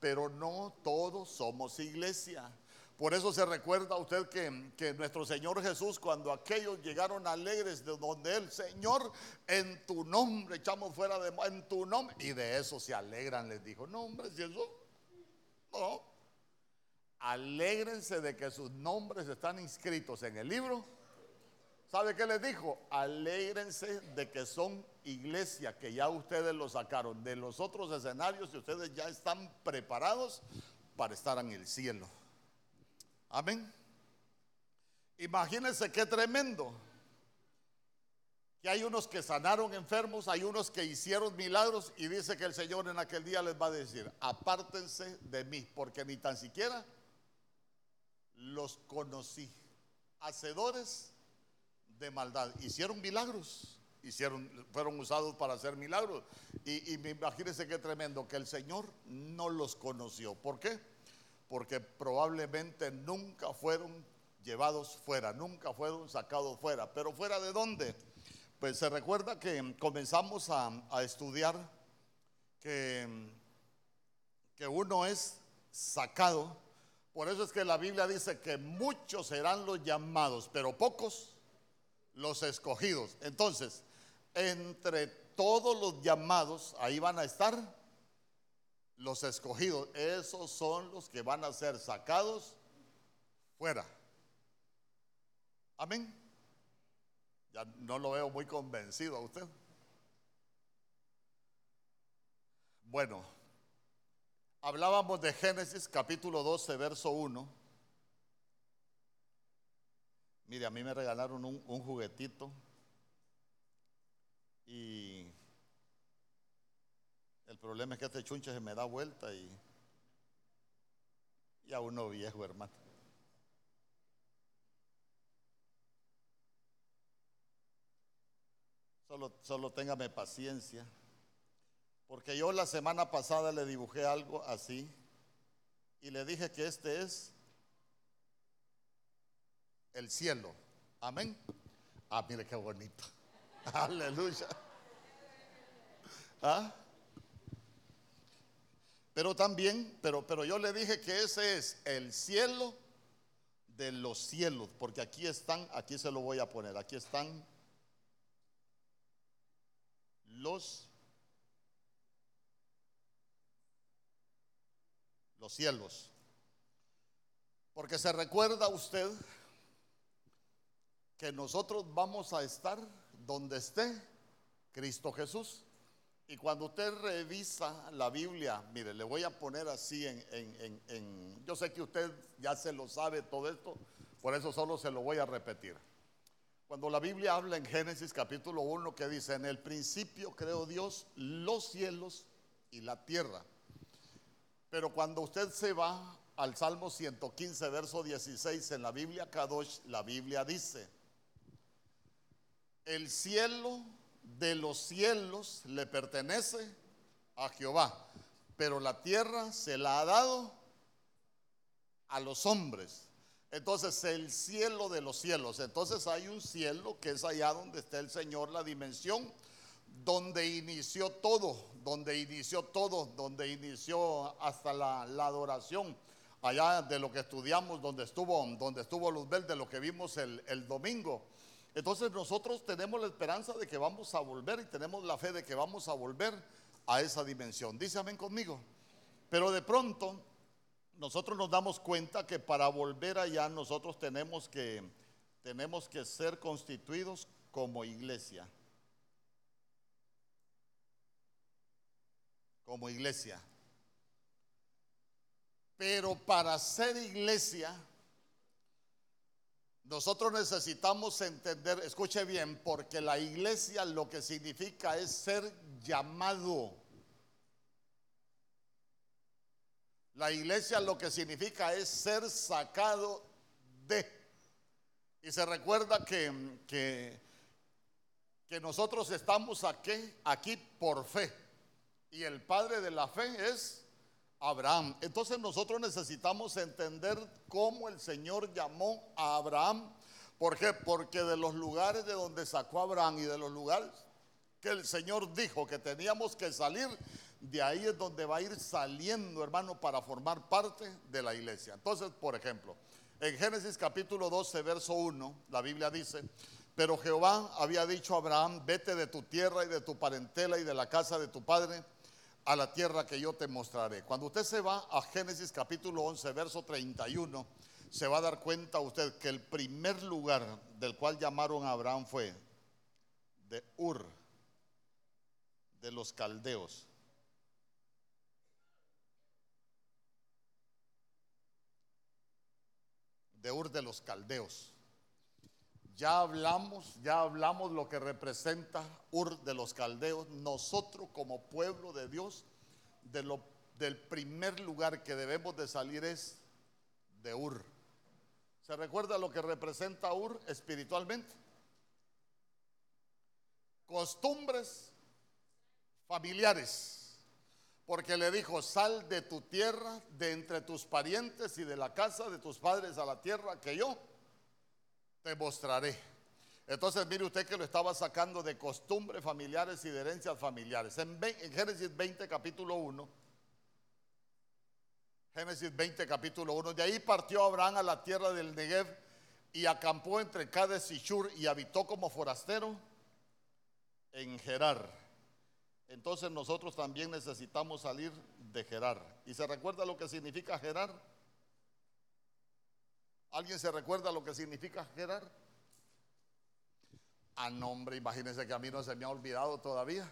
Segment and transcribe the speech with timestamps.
[0.00, 2.50] pero no todos somos iglesia.
[2.96, 7.96] Por eso se recuerda usted que, que, nuestro Señor Jesús, cuando aquellos llegaron alegres de
[7.96, 9.10] donde el Señor,
[9.46, 13.64] en tu nombre echamos fuera de en tu nombre, y de eso se alegran, les
[13.64, 14.68] dijo, no hombre, si eso,
[15.72, 16.02] no,
[17.20, 20.84] alégrense de que sus nombres están inscritos en el libro.
[21.90, 22.86] ¿Sabe qué les dijo?
[22.90, 28.58] Alégrense de que son iglesia, que ya ustedes lo sacaron de los otros escenarios y
[28.58, 30.42] ustedes ya están preparados
[30.96, 32.08] para estar en el cielo.
[33.28, 33.72] Amén.
[35.18, 36.72] Imagínense qué tremendo.
[38.60, 42.54] Que hay unos que sanaron enfermos, hay unos que hicieron milagros y dice que el
[42.54, 46.84] Señor en aquel día les va a decir, apártense de mí, porque ni tan siquiera
[48.36, 49.52] los conocí.
[50.20, 51.12] Hacedores
[51.98, 52.52] de maldad.
[52.60, 56.24] Hicieron milagros, hicieron, fueron usados para hacer milagros.
[56.64, 60.34] Y, y imagínense qué tremendo, que el Señor no los conoció.
[60.34, 60.78] ¿Por qué?
[61.48, 64.04] Porque probablemente nunca fueron
[64.42, 66.92] llevados fuera, nunca fueron sacados fuera.
[66.92, 67.94] Pero fuera de dónde?
[68.58, 71.70] Pues se recuerda que comenzamos a, a estudiar
[72.60, 73.30] que,
[74.56, 75.38] que uno es
[75.70, 76.62] sacado
[77.12, 81.34] por eso es que la Biblia dice que muchos serán los llamados, pero pocos
[82.14, 83.16] los escogidos.
[83.20, 83.82] Entonces,
[84.34, 87.54] entre todos los llamados, ahí van a estar
[88.96, 89.88] los escogidos.
[89.94, 92.56] Esos son los que van a ser sacados
[93.58, 93.86] fuera.
[95.76, 96.14] Amén.
[97.52, 99.46] Ya no lo veo muy convencido a usted.
[102.84, 103.24] Bueno,
[104.64, 107.48] Hablábamos de Génesis capítulo 12, verso 1.
[110.46, 112.52] Mire, a mí me regalaron un, juguetito
[114.72, 115.30] y
[117.46, 119.54] el problema es que este chunche se me da vuelta y,
[121.66, 122.72] y a uno viejo, hermano.
[129.06, 130.86] Solo, solo téngame paciencia.
[132.06, 134.90] Porque yo la semana pasada le dibujé algo así
[136.00, 137.34] y le dije que este es
[139.92, 140.54] el cielo.
[141.02, 141.36] Amén.
[142.08, 143.04] Ah, mire qué bonito.
[143.72, 144.46] Aleluya.
[146.40, 146.72] ¿Ah?
[149.14, 152.74] Pero también, pero, pero yo le dije que ese es el cielo
[153.76, 157.46] de los cielos, porque aquí están, aquí se lo voy a poner, aquí están
[160.30, 160.88] los
[165.38, 166.08] los cielos.
[167.74, 169.10] Porque se recuerda usted
[171.18, 172.78] que nosotros vamos a estar
[173.26, 173.90] donde esté
[174.72, 175.64] Cristo Jesús.
[176.28, 181.54] Y cuando usted revisa la Biblia, mire, le voy a poner así en, en, yo
[181.56, 183.76] sé que usted ya se lo sabe todo esto,
[184.20, 185.76] por eso solo se lo voy a repetir.
[186.68, 191.06] Cuando la Biblia habla en Génesis capítulo 1 que dice, en el principio creó Dios
[191.16, 192.24] los cielos
[192.70, 193.44] y la tierra.
[194.70, 200.02] Pero cuando usted se va al Salmo 115, verso 16 en la Biblia Kadosh, la
[200.02, 200.88] Biblia dice,
[202.86, 203.80] el cielo
[204.38, 206.58] de los cielos le pertenece
[207.36, 208.08] a Jehová,
[208.56, 210.52] pero la tierra se la ha dado
[212.08, 213.08] a los hombres.
[213.50, 217.98] Entonces el cielo de los cielos, entonces hay un cielo que es allá donde está
[217.98, 219.30] el Señor, la dimensión
[220.04, 225.96] donde inició todo, donde inició todo, donde inició hasta la, adoración,
[226.40, 230.42] allá de lo que estudiamos, donde estuvo, donde estuvo Luzbel, de lo que vimos el,
[230.48, 231.22] el domingo.
[231.74, 235.44] Entonces nosotros tenemos la esperanza de que vamos a volver y tenemos la fe de
[235.44, 236.34] que vamos a volver
[236.86, 237.78] a esa dimensión.
[237.78, 238.60] Dice amén conmigo.
[239.30, 240.20] Pero de pronto
[240.98, 244.82] nosotros nos damos cuenta que para volver allá nosotros tenemos que,
[245.42, 248.46] tenemos que ser constituidos como iglesia.
[252.72, 253.38] como iglesia.
[255.76, 257.78] Pero para ser iglesia,
[259.92, 265.52] nosotros necesitamos entender, escuche bien, porque la iglesia lo que significa es ser
[265.82, 266.74] llamado.
[270.14, 273.22] La iglesia lo que significa es ser sacado
[273.86, 274.10] de.
[275.20, 277.20] Y se recuerda que, que,
[278.48, 281.30] que nosotros estamos aquí, aquí por fe.
[282.10, 283.81] Y el padre de la fe es
[284.42, 284.96] Abraham.
[285.00, 287.18] Entonces nosotros necesitamos entender
[287.48, 289.92] cómo el Señor llamó a Abraham.
[290.38, 290.72] ¿Por qué?
[290.72, 293.90] Porque de los lugares de donde sacó Abraham y de los lugares
[294.60, 296.86] que el Señor dijo que teníamos que salir,
[297.40, 301.74] de ahí es donde va a ir saliendo, hermano, para formar parte de la iglesia.
[301.74, 302.76] Entonces, por ejemplo,
[303.20, 306.22] en Génesis capítulo 12, verso 1, la Biblia dice,
[306.76, 310.64] pero Jehová había dicho a Abraham, vete de tu tierra y de tu parentela y
[310.64, 311.84] de la casa de tu padre
[312.44, 314.02] a la tierra que yo te mostraré.
[314.02, 317.46] Cuando usted se va a Génesis capítulo 11, verso 31,
[317.90, 320.42] se va a dar cuenta usted que el primer lugar
[320.78, 322.34] del cual llamaron a Abraham fue
[323.48, 324.04] de Ur,
[325.80, 326.86] de los caldeos.
[333.34, 334.71] De Ur de los caldeos.
[335.96, 340.28] Ya hablamos, ya hablamos lo que representa Ur de los Caldeos.
[340.30, 342.44] Nosotros como pueblo de Dios,
[343.02, 346.38] del primer lugar que debemos de salir es
[347.22, 347.62] de Ur.
[348.62, 351.34] ¿Se recuerda lo que representa Ur espiritualmente?
[353.86, 354.90] Costumbres
[356.06, 357.18] familiares.
[357.84, 362.30] Porque le dijo, sal de tu tierra, de entre tus parientes y de la casa
[362.30, 363.98] de tus padres a la tierra que yo
[365.22, 365.96] te mostraré.
[366.66, 370.96] Entonces mire usted que lo estaba sacando de costumbres familiares y de herencias familiares.
[370.98, 371.18] En,
[371.52, 373.08] Génesis 20 capítulo 1,
[375.34, 378.86] Génesis 20 capítulo 1, de ahí partió Abraham a la tierra del Negev
[379.52, 382.76] y acampó entre Cades y Shur y habitó como forastero
[384.12, 384.88] en Gerar.
[385.88, 388.12] Entonces nosotros también necesitamos salir
[388.52, 388.98] de Gerar.
[389.26, 390.90] ¿Y se recuerda lo que significa Gerar?
[393.32, 395.22] ¿Alguien se recuerda lo que significa Gerar?
[397.36, 400.10] A nombre, imagínense que a mí no se me ha olvidado todavía.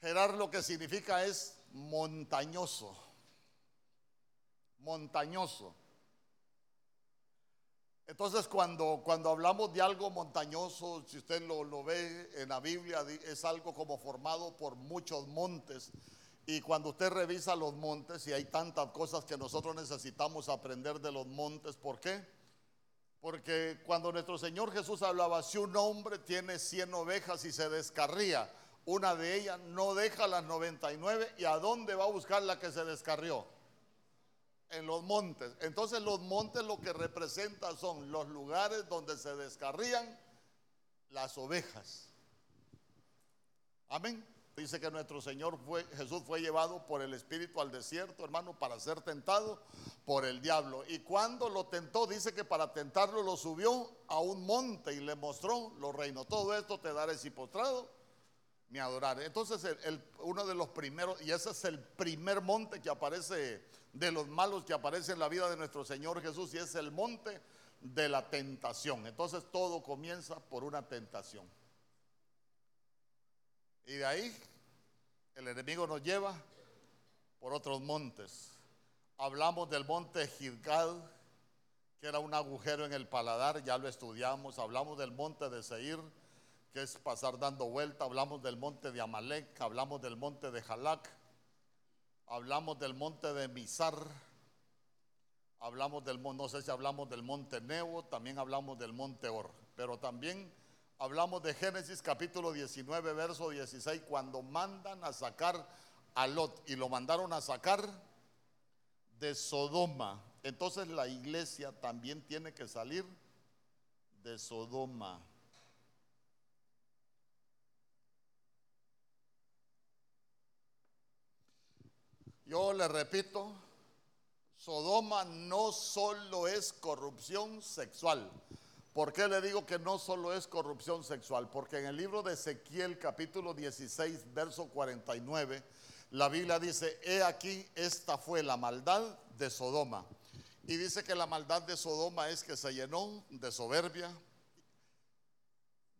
[0.00, 2.96] Gerar lo que significa es montañoso.
[4.78, 5.74] Montañoso.
[8.06, 13.44] Entonces cuando, cuando hablamos de algo montañoso, si usted lo ve en la Biblia, es
[13.44, 15.92] algo como formado por muchos montes
[16.56, 21.12] y cuando usted revisa los montes, y hay tantas cosas que nosotros necesitamos aprender de
[21.12, 22.26] los montes, ¿por qué?
[23.20, 28.50] Porque cuando nuestro Señor Jesús hablaba, si un hombre tiene 100 ovejas y se descarría,
[28.84, 32.72] una de ellas no deja las 99, ¿y a dónde va a buscar la que
[32.72, 33.46] se descarrió?
[34.70, 35.52] En los montes.
[35.60, 40.18] Entonces los montes lo que representan son los lugares donde se descarrían
[41.10, 42.08] las ovejas.
[43.88, 44.24] Amén.
[44.60, 48.78] Dice que nuestro Señor fue, Jesús fue llevado por el Espíritu al desierto, hermano, para
[48.78, 49.62] ser tentado
[50.04, 50.84] por el diablo.
[50.86, 55.14] Y cuando lo tentó, dice que para tentarlo lo subió a un monte y le
[55.14, 56.28] mostró los reinos.
[56.28, 57.90] Todo esto te daré si postrado
[58.68, 59.24] me adoraré.
[59.24, 59.66] Entonces,
[60.18, 63.64] uno de los primeros, y ese es el primer monte que aparece
[63.94, 66.90] de los malos que aparece en la vida de nuestro Señor Jesús, y es el
[66.90, 67.40] monte
[67.80, 69.06] de la tentación.
[69.06, 71.48] Entonces, todo comienza por una tentación.
[73.86, 74.36] Y de ahí
[75.34, 76.34] el enemigo nos lleva
[77.38, 78.52] por otros montes.
[79.16, 81.02] Hablamos del monte Gilgal,
[82.00, 84.58] que era un agujero en el paladar, ya lo estudiamos.
[84.58, 85.98] Hablamos del monte de Seir,
[86.72, 88.04] que es pasar dando vuelta.
[88.04, 91.08] Hablamos del monte de Amalek, hablamos del monte de Jalak,
[92.26, 93.94] hablamos del monte de Mizar,
[95.58, 99.98] hablamos del no sé si hablamos del monte Nebo, también hablamos del monte Or, pero
[99.98, 100.50] también
[101.00, 105.66] hablamos de Génesis capítulo 19, verso 16, cuando mandan a sacar
[106.14, 107.82] a Lot y lo mandaron a sacar
[109.18, 110.22] de Sodoma.
[110.42, 113.06] Entonces la iglesia también tiene que salir
[114.22, 115.22] de Sodoma.
[122.44, 123.54] Yo le repito,
[124.58, 128.30] Sodoma no solo es corrupción sexual.
[128.92, 131.48] ¿Por qué le digo que no solo es corrupción sexual?
[131.48, 135.62] Porque en el libro de Ezequiel capítulo 16, verso 49,
[136.10, 140.04] la Biblia dice, he aquí, esta fue la maldad de Sodoma.
[140.64, 144.12] Y dice que la maldad de Sodoma es que se llenó de soberbia.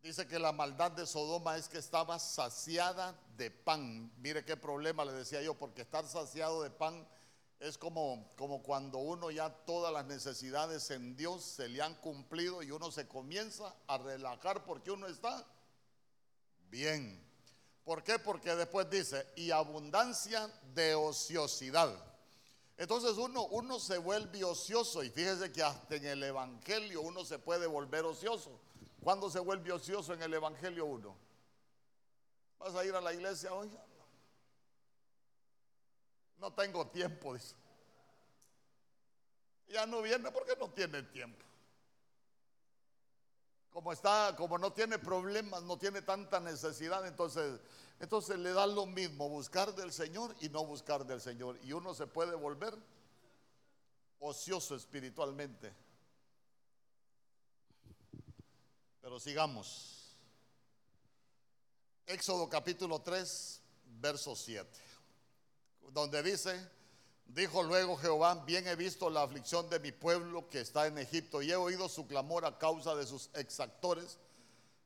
[0.03, 4.11] Dice que la maldad de Sodoma es que estaba saciada de pan.
[4.17, 7.07] Mire qué problema le decía yo, porque estar saciado de pan
[7.61, 12.63] es como, como cuando uno ya todas las necesidades en Dios se le han cumplido
[12.63, 15.45] y uno se comienza a relajar porque uno está
[16.71, 17.23] bien.
[17.83, 18.17] ¿Por qué?
[18.17, 21.95] Porque después dice, y abundancia de ociosidad.
[22.77, 27.37] Entonces uno, uno se vuelve ocioso y fíjese que hasta en el Evangelio uno se
[27.37, 28.59] puede volver ocioso.
[29.03, 31.15] ¿Cuándo se vuelve ocioso en el Evangelio uno?
[32.57, 33.69] ¿Vas a ir a la iglesia hoy?
[36.41, 37.55] No tengo tiempo, dice.
[39.69, 41.45] Ya no viene porque no tiene tiempo.
[43.69, 47.61] como está, como no tiene problemas, no tiene tanta necesidad, entonces,
[48.01, 51.57] entonces le da lo mismo buscar del Señor y no buscar del Señor.
[51.63, 52.77] Y uno se puede volver
[54.19, 55.71] ocioso espiritualmente.
[59.01, 60.15] Pero sigamos.
[62.07, 63.61] Éxodo capítulo 3,
[64.01, 64.69] verso 7,
[65.91, 66.69] donde dice,
[67.25, 71.41] dijo luego Jehová, bien he visto la aflicción de mi pueblo que está en Egipto
[71.41, 74.17] y he oído su clamor a causa de sus exactores,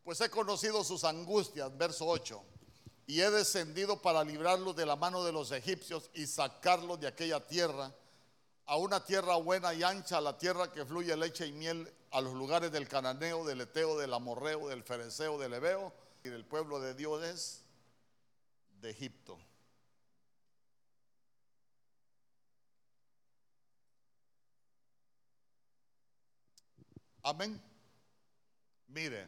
[0.04, 2.42] pues he conocido sus angustias, verso 8,
[3.08, 7.46] y he descendido para librarlos de la mano de los egipcios y sacarlos de aquella
[7.46, 7.94] tierra
[8.68, 12.22] a una tierra buena y ancha, a la tierra que fluye leche y miel, a
[12.22, 16.80] los lugares del cananeo, del eteo, del amorreo, del fereceo, del ebeo y del pueblo
[16.80, 17.62] de Dios es
[18.82, 19.38] de Egipto.
[27.26, 27.60] Amén.
[28.88, 29.28] Mire,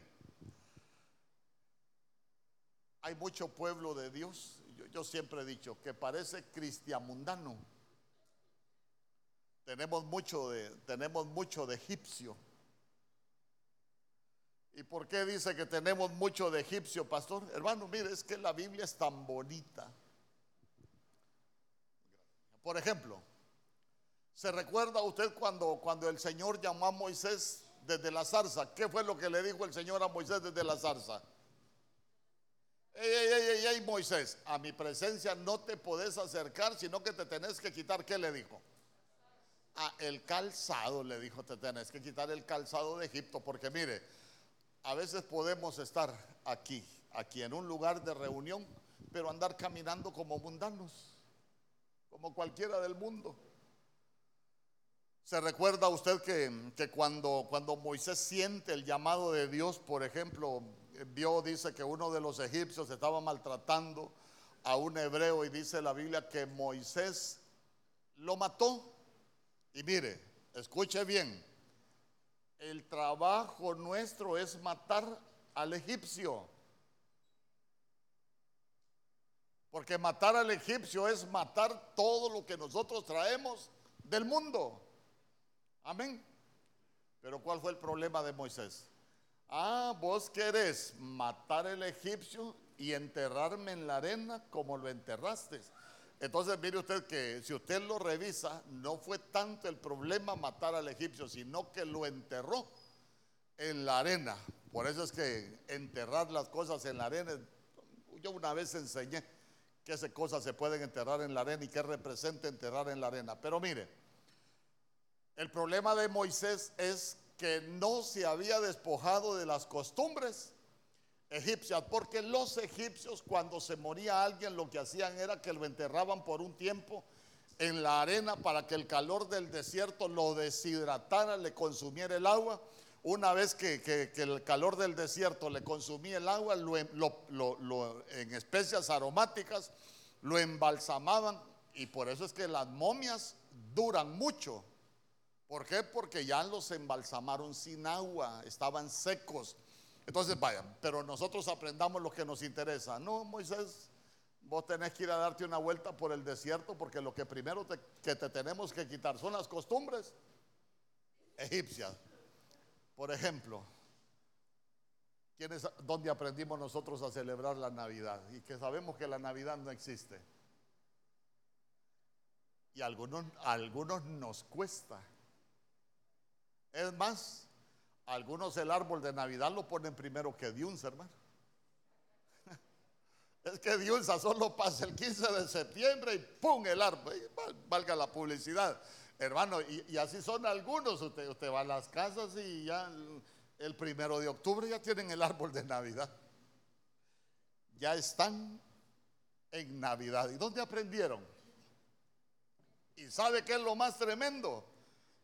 [3.00, 4.60] hay mucho pueblo de Dios.
[4.92, 7.58] Yo, siempre he dicho que parece cristiamundano
[9.64, 12.36] tenemos mucho de, tenemos mucho de egipcio.
[14.74, 17.50] ¿Y por qué dice que tenemos mucho de egipcio, pastor?
[17.52, 19.92] Hermano, mire, es que la Biblia es tan bonita.
[22.62, 23.20] Por ejemplo,
[24.34, 28.72] ¿se recuerda usted cuando, cuando el Señor llamó a Moisés desde la zarza?
[28.74, 31.20] ¿Qué fue lo que le dijo el Señor a Moisés desde la zarza?
[32.94, 37.24] Ey, ey, ey, ey, Moisés, a mi presencia no te podés acercar, sino que te
[37.24, 38.04] tenés que quitar.
[38.04, 38.60] ¿Qué le dijo?
[39.76, 44.02] Ah, el calzado, le dijo, te tenés que quitar el calzado de Egipto, porque mire,
[44.82, 46.12] a veces podemos estar
[46.44, 48.66] aquí, aquí en un lugar de reunión,
[49.12, 51.14] pero andar caminando como mundanos,
[52.10, 53.36] como cualquiera del mundo.
[55.28, 60.62] ¿Se recuerda usted que, que cuando, cuando Moisés siente el llamado de Dios, por ejemplo,
[61.08, 64.10] vio, dice que uno de los egipcios estaba maltratando
[64.64, 67.40] a un hebreo y dice la Biblia que Moisés
[68.16, 68.90] lo mató?
[69.74, 70.18] Y mire,
[70.54, 71.44] escuche bien,
[72.58, 75.20] el trabajo nuestro es matar
[75.54, 76.48] al egipcio.
[79.70, 83.70] Porque matar al egipcio es matar todo lo que nosotros traemos
[84.04, 84.87] del mundo.
[85.88, 86.22] Amén.
[87.22, 88.90] Pero ¿cuál fue el problema de Moisés?
[89.48, 95.62] Ah, vos querés matar al egipcio y enterrarme en la arena como lo enterraste.
[96.20, 100.88] Entonces mire usted que si usted lo revisa, no fue tanto el problema matar al
[100.88, 102.70] egipcio, sino que lo enterró
[103.56, 104.36] en la arena.
[104.70, 107.32] Por eso es que enterrar las cosas en la arena,
[108.20, 109.24] yo una vez enseñé
[109.82, 113.06] que esas cosas se pueden enterrar en la arena y qué representa enterrar en la
[113.06, 113.40] arena.
[113.40, 113.88] Pero mire,
[115.38, 120.52] el problema de Moisés es que no se había despojado de las costumbres
[121.30, 126.24] egipcias, porque los egipcios cuando se moría alguien lo que hacían era que lo enterraban
[126.24, 127.04] por un tiempo
[127.60, 132.60] en la arena para que el calor del desierto lo deshidratara, le consumiera el agua.
[133.04, 139.70] Una vez que, el calor del desierto le consumía el agua, lo, en especias aromáticas
[140.22, 141.40] lo embalsamaban
[141.74, 143.36] y por eso es que las momias
[143.72, 144.64] duran mucho.
[145.48, 145.82] ¿Por qué?
[145.82, 149.56] Porque ya los embalsamaron sin agua, estaban secos.
[150.06, 152.98] Entonces, vaya, pero nosotros aprendamos lo que nos interesa.
[152.98, 153.90] No, Moisés,
[154.42, 157.66] vos tenés que ir a darte una vuelta por el desierto porque lo que primero
[157.66, 160.14] que te tenemos que quitar son las costumbres
[161.38, 161.96] egipcias.
[162.94, 163.62] Por ejemplo,
[165.84, 168.20] ¿dónde aprendimos nosotros a celebrar la Navidad?
[168.32, 170.20] Y que sabemos que la Navidad no existe.
[172.74, 175.00] Y algunos, a algunos nos cuesta.
[176.72, 177.46] Es más,
[178.06, 181.10] algunos el árbol de Navidad lo ponen primero que Diunza, hermano.
[183.44, 186.66] Es que Diunza solo pasa el 15 de septiembre y ¡pum!
[186.66, 187.14] el árbol.
[187.68, 188.80] Valga la publicidad.
[189.18, 191.02] Hermano, y, así son algunos.
[191.02, 192.90] Usted, va a las casas y ya
[193.58, 196.08] el, primero de octubre ya tienen el árbol de Navidad.
[197.80, 198.60] Ya están
[199.50, 200.30] en Navidad.
[200.30, 201.24] ¿Y dónde aprendieron?
[202.96, 204.64] ¿Y sabe qué es lo más tremendo?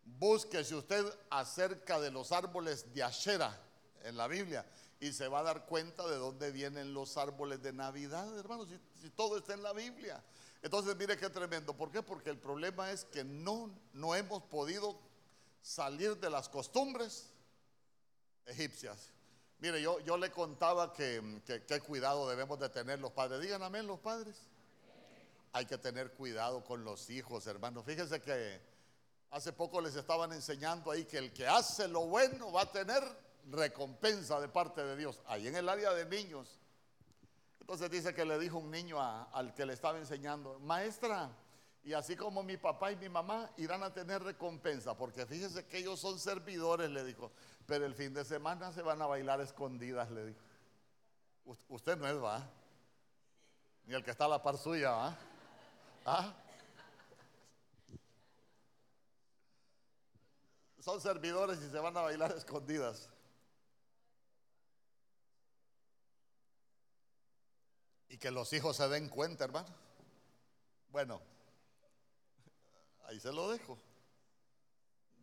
[0.04, 3.58] Búsquese usted acerca de los árboles de Ashera
[4.02, 4.64] en la Biblia
[5.00, 8.68] y se va a dar cuenta de dónde vienen los árboles de Navidad, hermanos,
[9.00, 10.22] si, todo está en la Biblia.
[10.62, 11.76] Entonces, mire qué tremendo.
[11.76, 12.02] ¿Por qué?
[12.02, 14.98] Porque el problema es que no, no hemos podido
[15.60, 17.28] salir de las costumbres
[18.46, 19.10] egipcias.
[19.58, 23.40] Mire, yo, yo le contaba que, qué cuidado debemos de tener los padres.
[23.40, 24.36] Digan amén los padres.
[25.52, 27.84] Hay que tener cuidado con los hijos, hermanos.
[27.84, 28.60] Fíjense que
[29.34, 33.02] Hace poco les estaban enseñando ahí que el que hace lo bueno va a tener
[33.50, 35.20] recompensa de parte de Dios.
[35.26, 36.60] Ahí en el área de niños.
[37.58, 41.32] Entonces dice que le dijo un niño al que le estaba enseñando, maestra,
[41.82, 45.78] y así como mi papá y mi mamá irán a tener recompensa, porque fíjese que
[45.78, 47.32] ellos son servidores, le dijo,
[47.66, 50.40] pero el fin de semana se van a bailar escondidas, le dijo.
[51.70, 52.48] Usted no es, va.
[53.86, 55.18] Ni el que está a la par suya, va.
[56.06, 56.34] ¿Ah?
[60.84, 63.08] Son servidores y se van a bailar escondidas.
[68.10, 69.74] Y que los hijos se den cuenta, hermano.
[70.90, 71.22] Bueno,
[73.04, 73.78] ahí se lo dejo.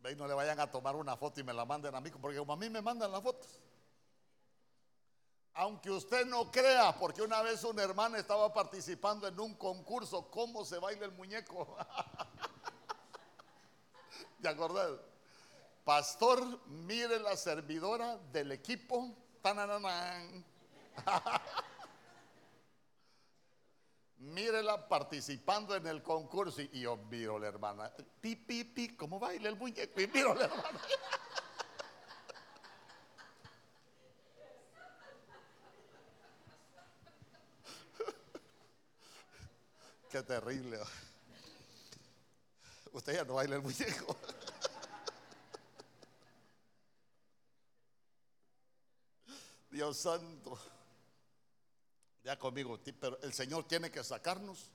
[0.00, 2.10] Ve y no le vayan a tomar una foto y me la manden a mí,
[2.10, 3.60] porque como a mí me mandan las fotos.
[5.54, 10.64] Aunque usted no crea, porque una vez una hermana estaba participando en un concurso, ¿cómo
[10.64, 11.76] se baila el muñeco?
[14.40, 15.11] ¿De acuerdo?
[15.84, 19.16] Pastor, mire la servidora del equipo.
[24.18, 27.90] Mírela participando en el concurso y, yo miro la hermana.
[28.20, 30.00] Pi, pi, pi, ¿cómo baila el muñeco?
[30.00, 30.78] Y miro la hermana.
[40.08, 40.78] Qué terrible.
[42.92, 44.16] Usted ya no baila el muñeco.
[49.82, 50.56] Dios santo.
[52.22, 54.70] Ya conmigo, pero el Señor tiene que sacarnos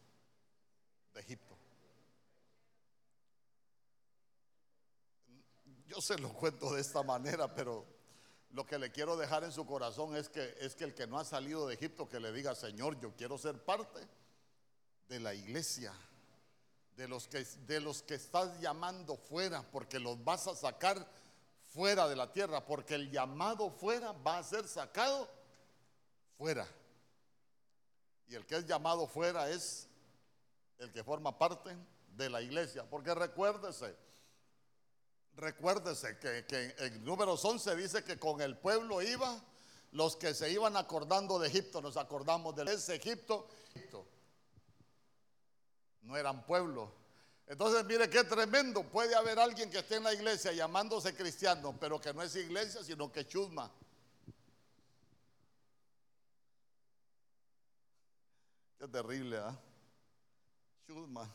[1.14, 1.58] de Egipto.
[5.86, 7.86] Yo se lo cuento de esta manera, pero
[8.52, 11.18] lo que le quiero dejar en su corazón es que es que el que no
[11.18, 14.06] ha salido de Egipto que le diga, "Señor, yo quiero ser parte
[15.08, 15.94] de la iglesia."
[16.98, 21.10] De los que de los que estás llamando fuera, porque los vas a sacar
[21.77, 25.29] fuera de la tierra, porque el llamado fuera va a ser sacado
[26.36, 26.67] fuera.
[28.27, 29.88] Y el que es llamado fuera es
[30.79, 31.77] el que forma parte
[32.15, 32.84] de la iglesia.
[32.89, 33.96] Porque recuérdese,
[35.36, 39.39] recuérdese que, que en números 11 dice que con el pueblo iba
[39.91, 41.80] los que se iban acordando de Egipto.
[41.80, 43.47] Nos acordamos de ese Egipto.
[46.02, 46.91] No eran pueblo.
[47.47, 48.83] Entonces, mire qué tremendo.
[48.83, 52.83] Puede haber alguien que esté en la iglesia llamándose cristiano, pero que no es iglesia,
[52.83, 53.71] sino que chusma.
[58.77, 59.57] Qué terrible, ¿ah?
[60.86, 61.33] Chusma.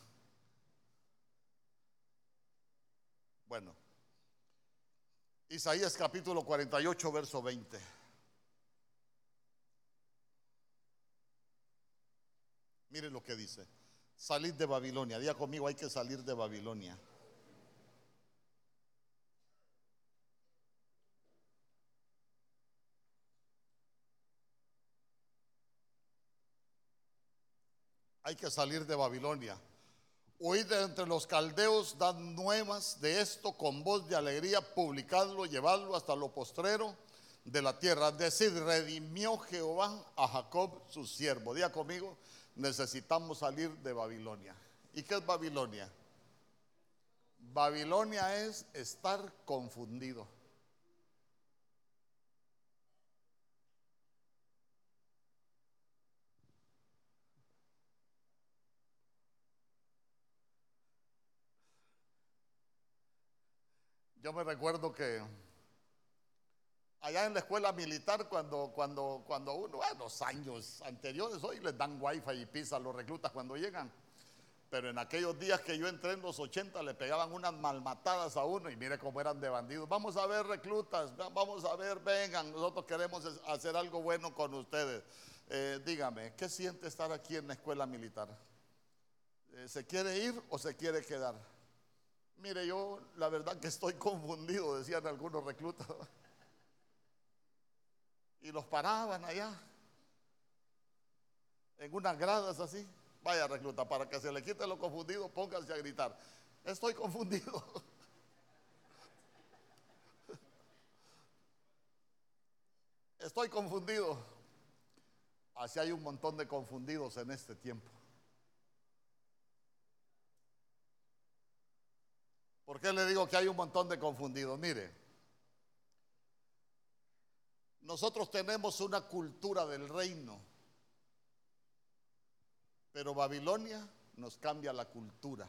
[3.47, 3.75] Bueno,
[5.49, 7.81] Isaías capítulo 48, verso 20.
[12.91, 13.67] Mire lo que dice.
[14.23, 15.19] Salir de Babilonia.
[15.19, 16.97] Diga conmigo, hay que salir de Babilonia.
[28.23, 29.59] hay que salir de Babilonia.
[30.39, 35.97] Oíd de entre los caldeos, dad nuevas de esto con voz de alegría, publicadlo, llevadlo
[35.97, 36.97] hasta lo postrero
[37.45, 38.13] de la tierra.
[38.13, 41.55] Decid, redimió Jehová a Jacob su siervo.
[41.55, 42.17] Día conmigo,
[42.55, 44.55] necesitamos salir de Babilonia.
[44.95, 45.91] ¿Y qué es Babilonia?
[47.39, 50.27] Babilonia es estar confundido.
[64.23, 65.21] Yo me recuerdo que
[67.03, 71.77] allá en la escuela militar, cuando, cuando, cuando uno, en los años anteriores, hoy les
[71.77, 73.93] dan wifi y pizza a los reclutas cuando llegan.
[74.71, 78.45] Pero en aquellos días que yo entré en los 80 le pegaban unas malmatadas a
[78.45, 79.87] uno y mire cómo eran de bandidos.
[79.87, 85.03] Vamos a ver reclutas, vamos a ver, vengan, nosotros queremos hacer algo bueno con ustedes.
[85.51, 88.29] Eh, dígame, ¿qué siente estar aquí en la escuela militar?
[89.53, 91.35] Eh, ¿Se quiere ir o se quiere quedar?
[92.39, 95.87] Mire, yo la verdad que estoy confundido, decían algunos reclutas.
[98.43, 99.53] Y los paraban allá,
[101.79, 102.87] en unas gradas así.
[103.23, 106.19] Vaya recluta, para que se le quite lo confundido, pónganse a gritar.
[106.65, 107.65] Estoy confundido.
[113.21, 114.19] Estoy confundido.
[115.55, 117.89] Así hay un montón de confundidos en este tiempo.
[122.65, 124.59] ¿Por qué le digo que hay un montón de confundidos?
[124.59, 125.02] Mire,
[127.83, 130.41] nosotros tenemos una cultura del reino,
[132.93, 135.49] pero Babilonia nos cambia la cultura.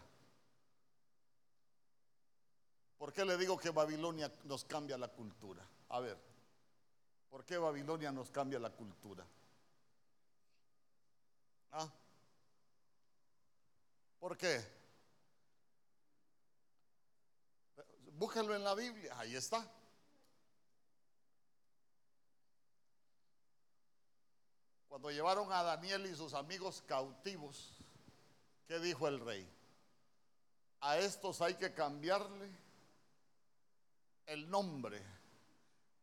[2.97, 5.67] ¿Por qué le digo que Babilonia nos cambia la cultura?
[5.89, 6.17] A ver,
[7.33, 9.25] ¿Por qué Babilonia nos cambia la cultura?
[11.71, 11.91] ¿Ah?
[14.19, 14.63] ¿Por qué?
[18.11, 19.67] Búsquenlo en la Biblia, ahí está.
[24.93, 27.71] Cuando llevaron a Daniel y sus amigos cautivos,
[28.67, 29.51] ¿qué dijo el rey?
[30.81, 32.47] A estos hay que cambiarle
[34.27, 35.01] el nombre.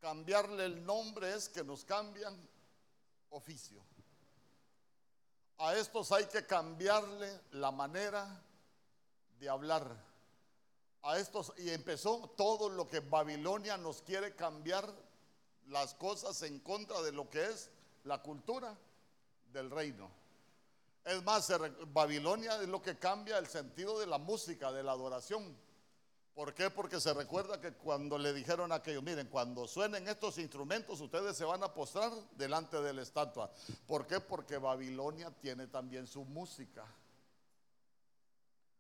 [0.01, 2.37] Cambiarle el nombre es que nos cambian
[3.29, 3.81] oficio.
[5.59, 8.43] A estos hay que cambiarle la manera
[9.39, 9.87] de hablar.
[11.03, 14.93] A estos, y empezó todo lo que Babilonia nos quiere cambiar,
[15.69, 17.71] las cosas en contra de lo que es
[18.05, 18.77] la cultura
[19.53, 20.11] del reino.
[21.05, 21.53] Es más,
[21.93, 25.57] Babilonia es lo que cambia el sentido de la música, de la adoración.
[26.35, 26.71] ¿Por qué?
[26.71, 31.37] Porque se recuerda que cuando le dijeron a aquellos, miren, cuando suenen estos instrumentos, ustedes
[31.37, 33.51] se van a postrar delante de la estatua.
[33.87, 34.21] ¿Por qué?
[34.21, 36.87] Porque Babilonia tiene también su música.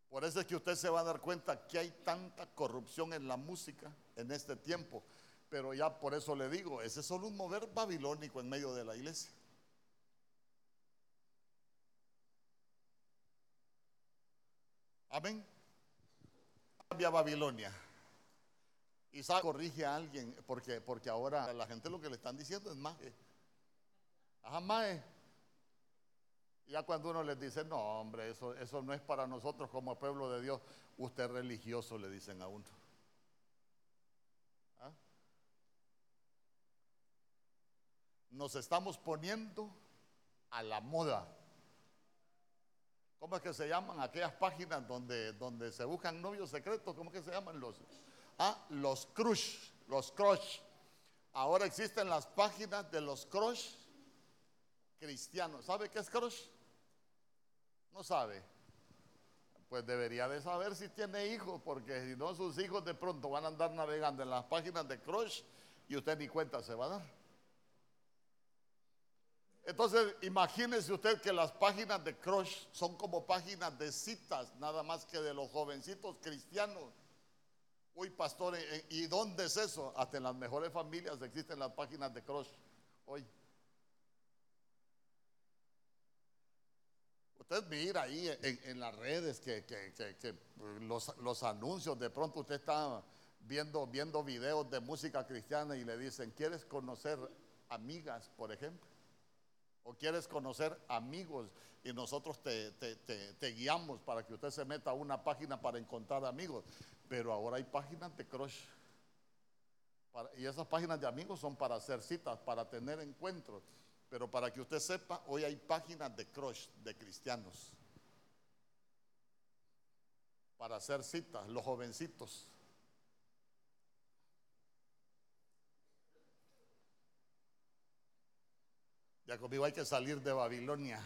[0.08, 3.28] Por eso es que usted se va a dar cuenta que hay tanta corrupción en
[3.28, 5.02] la música en este tiempo.
[5.50, 8.84] Pero ya por eso le digo, ese es solo un mover babilónico en medio de
[8.84, 9.32] la iglesia.
[15.10, 15.44] Amén.
[16.88, 17.72] Cambia Babilonia.
[19.12, 22.76] Y corrige a alguien, porque, porque ahora la gente lo que le están diciendo es
[22.76, 22.96] más.
[24.44, 25.00] Ajá, más.
[26.68, 30.30] Ya cuando uno les dice, no, hombre, eso, eso no es para nosotros como pueblo
[30.30, 30.60] de Dios,
[30.96, 32.79] usted es religioso, le dicen a uno.
[38.30, 39.70] Nos estamos poniendo
[40.50, 41.26] a la moda.
[43.18, 46.94] ¿Cómo es que se llaman aquellas páginas donde, donde se buscan novios secretos?
[46.96, 47.76] ¿Cómo es que se llaman los?
[48.38, 50.58] Ah, los crush, los crush.
[51.32, 53.74] Ahora existen las páginas de los crush
[54.98, 55.66] cristianos.
[55.66, 56.46] ¿Sabe qué es crush?
[57.92, 58.42] No sabe.
[59.68, 63.44] Pues debería de saber si tiene hijos, porque si no sus hijos de pronto van
[63.44, 65.42] a andar navegando en las páginas de crush
[65.88, 67.19] y usted ni cuenta se va a dar.
[69.64, 75.04] Entonces, imagínese usted que las páginas de crush son como páginas de citas, nada más
[75.04, 76.92] que de los jovencitos cristianos.
[77.94, 78.56] Uy, pastor,
[78.88, 79.92] ¿y dónde es eso?
[79.96, 82.48] Hasta en las mejores familias existen las páginas de crush.
[83.04, 83.26] Hoy.
[87.38, 89.64] Usted mira ahí en, las redes que,
[90.80, 93.02] los, los, anuncios, de pronto usted está
[93.40, 97.18] viendo, viendo videos de música cristiana y le dicen, ¿quieres conocer
[97.68, 98.89] amigas, por ejemplo?
[99.84, 101.50] O quieres conocer amigos
[101.82, 106.64] y nosotros te, guiamos para que usted se meta a una página para encontrar amigos.
[107.08, 108.58] Pero ahora hay páginas de crush.
[110.36, 113.62] y esas páginas de amigos son para hacer citas, para tener encuentros.
[114.10, 117.72] Pero para que usted sepa, hoy hay páginas de crush de cristianos.
[120.58, 122.46] Para hacer citas, los jovencitos.
[129.30, 131.00] Ya conmigo hay que salir de Babilonia.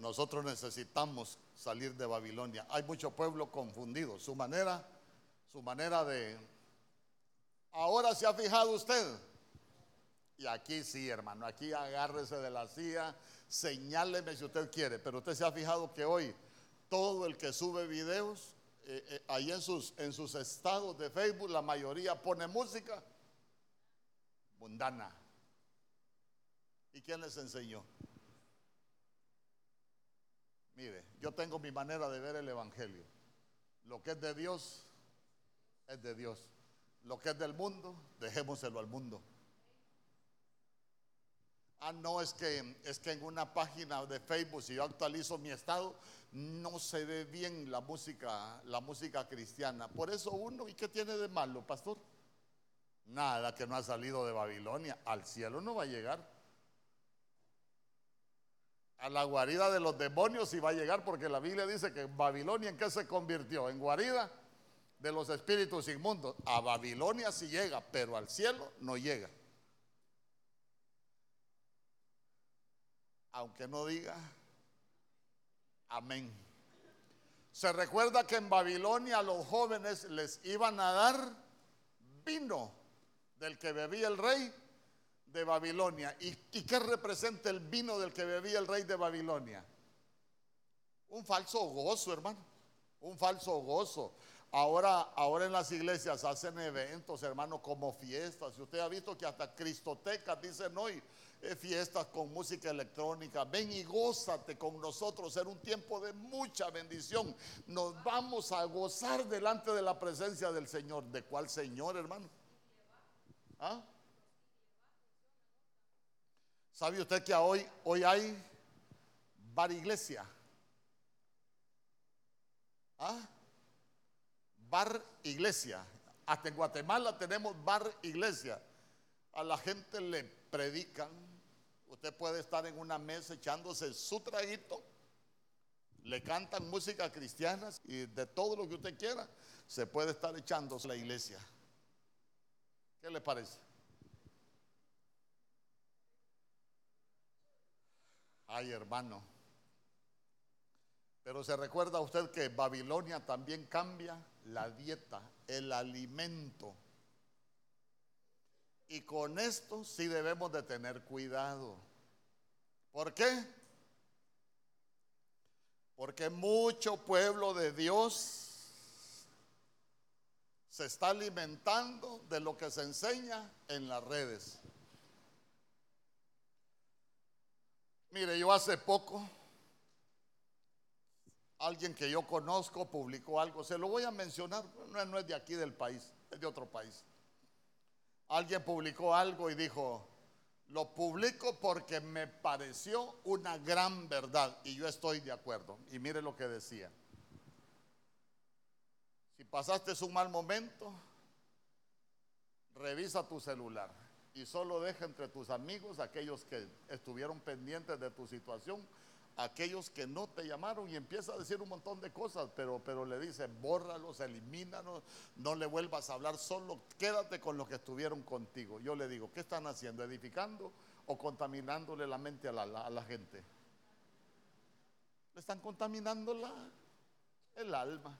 [0.00, 2.66] Nosotros necesitamos salir de Babilonia.
[2.68, 4.20] Hay mucho pueblo confundido.
[4.20, 4.86] Su manera,
[5.50, 6.36] su manera de...
[7.72, 9.18] Ahora se ha fijado usted.
[10.36, 13.16] Y aquí sí, hermano, aquí agárrese de la silla,
[13.48, 16.36] señáleme si usted quiere, pero usted se ha fijado que hoy
[16.90, 21.48] todo el que sube videos, eh, eh, ahí en sus, en sus estados de Facebook,
[21.48, 23.02] la mayoría pone música
[24.58, 25.10] mundana.
[26.98, 27.84] ¿Y quién les enseñó?
[30.74, 33.04] Mire, yo tengo mi manera de ver el Evangelio.
[33.84, 34.84] Lo que es de Dios,
[35.86, 36.40] es de Dios.
[37.04, 39.22] Lo que es del mundo, dejémoselo al mundo.
[41.78, 45.50] Ah, no, es que, es que en una página de Facebook, si yo actualizo mi
[45.50, 45.94] estado,
[46.32, 49.86] no se ve bien la música, la música cristiana.
[49.86, 51.96] Por eso uno, ¿y qué tiene de malo, pastor?
[53.06, 54.98] Nada que no ha salido de Babilonia.
[55.04, 56.37] Al cielo no va a llegar
[58.98, 62.06] a la guarida de los demonios y va a llegar porque la Biblia dice que
[62.06, 63.68] Babilonia en qué se convirtió?
[63.68, 64.30] En guarida
[64.98, 66.34] de los espíritus inmundos.
[66.46, 69.30] A Babilonia sí llega, pero al cielo no llega.
[73.32, 74.16] Aunque no diga
[75.88, 76.32] amén.
[77.52, 81.16] Se recuerda que en Babilonia a los jóvenes les iban a dar
[82.24, 82.72] vino
[83.38, 84.52] del que bebía el rey
[85.32, 86.16] de Babilonia.
[86.20, 89.64] ¿Y, qué representa el vino del que bebía el rey de Babilonia?
[91.10, 92.38] Un falso gozo, hermano.
[93.00, 94.14] Un falso gozo.
[94.50, 98.56] Ahora, ahora en las iglesias hacen eventos, hermano, como fiestas.
[98.56, 101.02] Y usted ha visto que hasta cristotecas dicen hoy
[101.42, 103.44] eh, fiestas con música electrónica.
[103.44, 105.36] Ven y gózate con nosotros.
[105.36, 107.36] Era un tiempo de mucha bendición.
[107.66, 111.04] Nos vamos a gozar delante de la presencia del Señor.
[111.04, 112.30] ¿De cuál Señor, hermano?
[113.60, 113.82] ¿Ah?
[116.78, 118.40] ¿Sabe usted que hoy, hoy hay
[119.52, 120.24] bar iglesia?
[123.00, 123.18] ¿Ah?
[124.70, 125.84] Bar iglesia.
[126.24, 128.62] Hasta en Guatemala tenemos bar iglesia.
[129.32, 131.10] A la gente le predican.
[131.88, 134.80] Usted puede estar en una mesa echándose su traguito.
[136.04, 139.28] Le cantan música cristiana y de todo lo que usted quiera,
[139.66, 141.40] se puede estar echándose la iglesia.
[143.00, 143.67] ¿Qué le parece?
[148.48, 149.22] Ay, hermano.
[151.22, 156.74] Pero se recuerda usted que Babilonia también cambia la dieta, el alimento.
[158.88, 161.76] Y con esto sí debemos de tener cuidado.
[162.92, 163.44] ¿Por qué?
[165.94, 168.48] Porque mucho pueblo de Dios
[170.70, 174.58] se está alimentando de lo que se enseña en las redes.
[178.18, 179.30] Mire, yo hace poco,
[181.58, 184.64] alguien que yo conozco publicó algo, se lo voy a mencionar,
[185.06, 187.04] no, es de aquí del país, es de otro país.
[188.26, 190.04] Alguien publicó algo y dijo,
[190.70, 195.78] lo publico porque me pareció una gran verdad y yo estoy de acuerdo.
[195.92, 196.90] Y mire lo que decía.
[199.36, 200.92] Si pasaste un mal momento,
[202.74, 204.07] revisa tu celular
[204.38, 208.86] y solo deja entre tus amigos aquellos que estuvieron pendientes de tu situación,
[209.36, 213.04] aquellos que no te llamaron y empieza a decir un montón de cosas, pero, pero
[213.04, 215.02] le dice, bórralos, elimínalos,
[215.36, 218.78] no le vuelvas a hablar, solo quédate con los que estuvieron contigo.
[218.78, 220.04] Yo le digo, ¿qué están haciendo?
[220.04, 220.72] ¿Edificando
[221.06, 223.42] o contaminándole la mente a la, a la gente?
[225.34, 226.52] Le están contaminando la,
[227.56, 228.16] el alma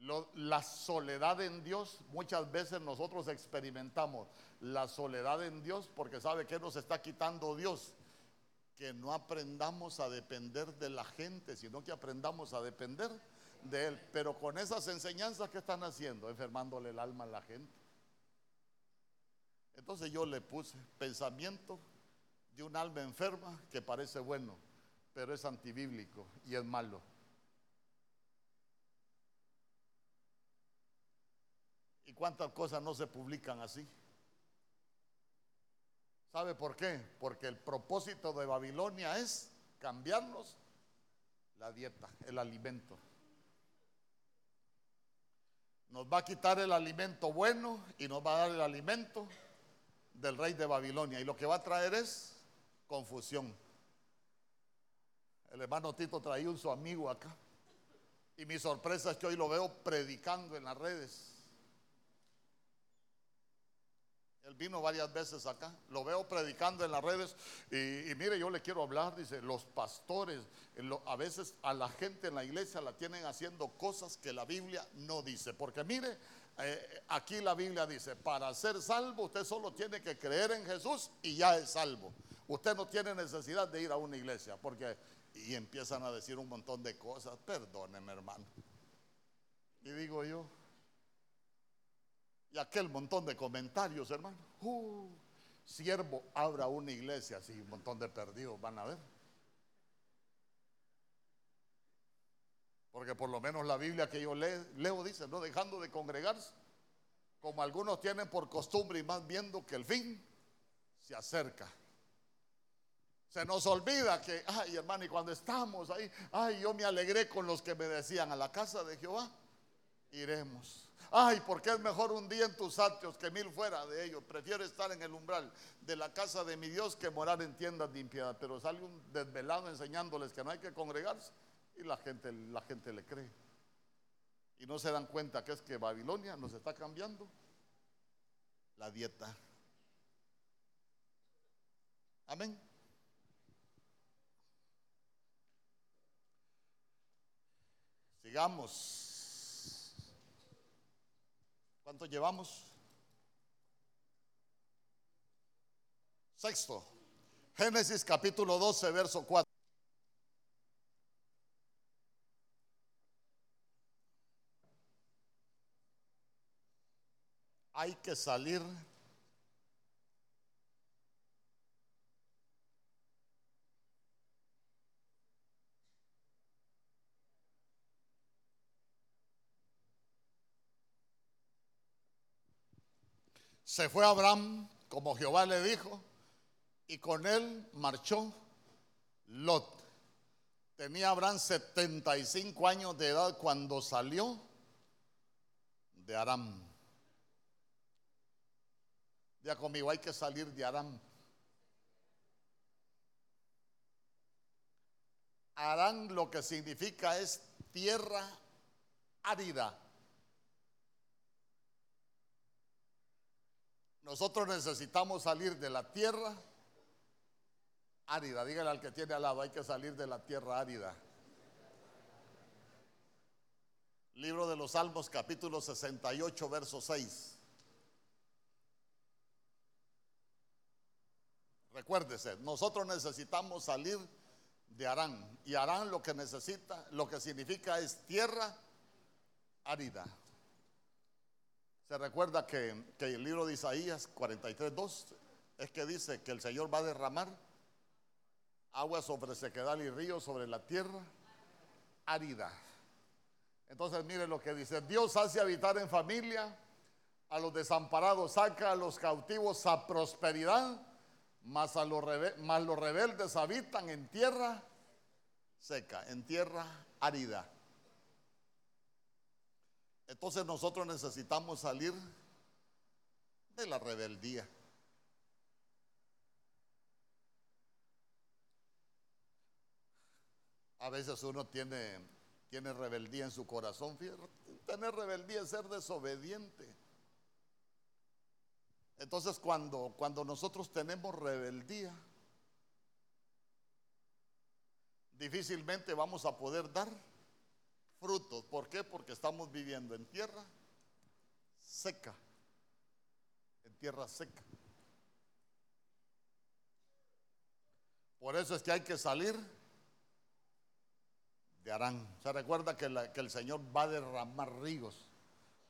[0.00, 4.28] la soledad en Dios, muchas veces nosotros experimentamos
[4.60, 7.94] la soledad en Dios porque sabe que nos está quitando Dios.
[8.76, 13.10] Que no aprendamos a depender de la gente, sino que aprendamos a depender
[13.62, 14.00] de Él.
[14.12, 17.72] Pero con esas enseñanzas que están haciendo, enfermándole el alma a la gente.
[19.76, 21.78] Entonces yo le puse pensamiento
[22.56, 24.56] de un alma enferma que parece bueno,
[25.12, 27.00] pero es antibíblico y es malo.
[32.18, 33.86] Cuántas cosas no se publican así?
[36.32, 37.00] ¿Sabe por qué?
[37.18, 40.56] Porque el propósito de Babilonia es cambiarnos
[41.58, 42.98] la dieta, el alimento.
[45.90, 49.26] Nos va a quitar el alimento bueno y nos va a dar el alimento
[50.12, 51.18] del rey de Babilonia.
[51.18, 52.36] Y lo que va a traer es
[52.86, 53.54] confusión.
[55.50, 57.34] El hermano Tito traía un su amigo acá.
[58.36, 61.37] Y mi sorpresa es que hoy lo veo predicando en las redes.
[64.48, 67.36] Él vino varias veces acá, lo veo predicando en las redes
[67.70, 70.40] y, mire, yo le quiero hablar, dice, los pastores,
[71.04, 74.88] a veces a la gente en la iglesia la tienen haciendo cosas que la Biblia
[74.94, 76.16] no dice, porque mire,
[76.56, 81.10] eh, aquí la Biblia dice, para ser salvo usted solo tiene que creer en Jesús
[81.20, 82.14] y ya es salvo.
[82.46, 84.96] Usted no tiene necesidad de ir a una iglesia, porque,
[85.34, 88.46] y empiezan a decir un montón de cosas, perdóneme hermano.
[89.82, 90.48] Y digo yo,
[92.52, 94.36] y aquel montón de comentarios, hermano.
[94.60, 95.08] Uh,
[95.64, 98.98] siervo, abra una iglesia, así un montón de perdidos van a ver.
[102.90, 106.52] Porque por lo menos la Biblia que yo leo, dice, no dejando de congregarse,
[107.40, 110.24] como algunos tienen por costumbre y más viendo que el fin
[111.02, 111.70] se acerca.
[113.28, 117.46] Se nos olvida que, ay hermano, y cuando estamos ahí, ay, yo me alegré con
[117.46, 119.30] los que me decían a la casa de Jehová,
[120.12, 120.88] iremos.
[121.10, 124.22] Ay, porque es mejor un día en tus atrios que mil fuera de ellos.
[124.24, 127.92] Prefiero estar en el umbral de la casa de mi Dios que morar en tiendas
[127.92, 128.36] de impiedad.
[128.38, 131.32] Pero sale un desvelado enseñándoles que no hay que congregarse
[131.76, 133.30] y la gente, la gente le cree.
[134.58, 137.26] Y no se dan cuenta que es que Babilonia nos está cambiando
[138.76, 139.34] la dieta.
[142.26, 142.60] Amén.
[148.22, 149.17] Sigamos.
[151.88, 152.66] ¿Cuánto llevamos?
[156.36, 156.84] Sexto,
[157.56, 159.50] Génesis capítulo 12, verso 4.
[167.72, 168.60] Hay que salir
[183.78, 186.02] Se fue Abraham, como Jehová le dijo,
[186.88, 188.34] y con él marchó
[189.28, 189.72] Lot.
[190.74, 194.36] Tenía Abraham 75 años de edad cuando salió
[195.94, 196.60] de Aram.
[199.42, 201.00] Ya conmigo, hay que salir de Aram.
[205.54, 208.28] Aram lo que significa es tierra
[209.22, 209.78] árida.
[214.08, 216.34] Nosotros necesitamos salir de la tierra
[218.06, 218.42] árida.
[218.42, 220.96] Dígale al que tiene al lado, hay que salir de la tierra árida.
[224.14, 227.38] Libro de los Salmos, capítulo 68, verso 6.
[231.74, 233.98] Recuérdese, nosotros necesitamos salir
[234.70, 235.38] de Arán.
[235.44, 238.56] Y Arán lo que necesita, lo que significa es tierra
[239.64, 240.06] árida.
[241.88, 245.06] Se recuerda que, el libro de Isaías 43, 2
[245.56, 247.28] es que dice que el Señor va a derramar
[248.72, 251.00] agua sobre sequedal y río sobre la tierra
[252.04, 252.52] árida.
[253.70, 256.54] Entonces mire lo que dice, Dios hace habitar en familia,
[257.30, 260.78] a los desamparados saca a los cautivos a prosperidad,
[261.44, 264.62] mas, a mas los rebeldes habitan en tierra
[265.58, 266.66] seca, en tierra
[267.00, 267.50] árida.
[270.08, 271.92] Entonces nosotros necesitamos salir
[273.56, 274.48] de la rebeldía.
[280.78, 281.98] A veces uno tiene,
[282.48, 283.98] tiene rebeldía en su corazón.
[284.64, 286.74] Tener rebeldía es ser desobediente.
[288.96, 291.94] Entonces cuando, cuando nosotros tenemos rebeldía,
[295.18, 296.88] difícilmente vamos a poder dar
[297.98, 298.44] frutos.
[298.44, 298.84] ¿Por qué?
[298.84, 300.44] Porque estamos viviendo en tierra
[301.60, 302.14] seca.
[303.64, 304.42] En tierra seca.
[308.18, 309.34] Por eso es que hay que salir
[311.62, 312.16] de Arán.
[312.22, 315.07] Se recuerda que, que el Señor va a derramar ríos.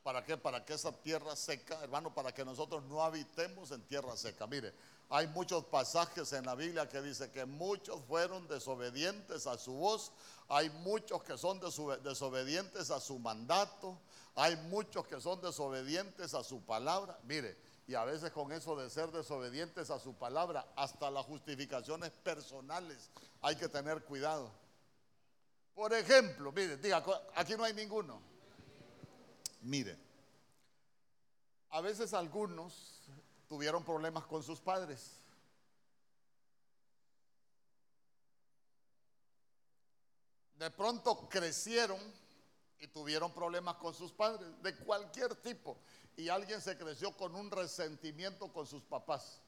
[0.09, 0.37] ¿Para qué?
[0.37, 4.47] Para que esa tierra seca, hermano, para que nosotros no habitemos en tierra seca.
[4.47, 4.73] Mire,
[5.07, 10.11] hay muchos pasajes en la Biblia que dice que muchos fueron desobedientes a su voz,
[10.47, 13.99] hay muchos que son desobedientes a su mandato,
[14.33, 17.19] hay muchos que son desobedientes a su palabra.
[17.25, 22.09] Mire, y a veces con eso de ser desobedientes a su palabra, hasta las justificaciones
[22.09, 23.11] personales,
[23.43, 24.49] hay que tener cuidado.
[25.75, 27.03] Por ejemplo, mire, diga,
[27.35, 28.28] aquí no hay ninguno.
[29.61, 29.97] Mire,
[31.69, 33.01] a veces algunos
[33.47, 35.17] tuvieron problemas con sus padres.
[40.55, 41.99] De pronto crecieron
[42.79, 45.77] y tuvieron problemas con sus padres, de cualquier tipo.
[46.15, 49.41] Y alguien se creció con un resentimiento con sus papás.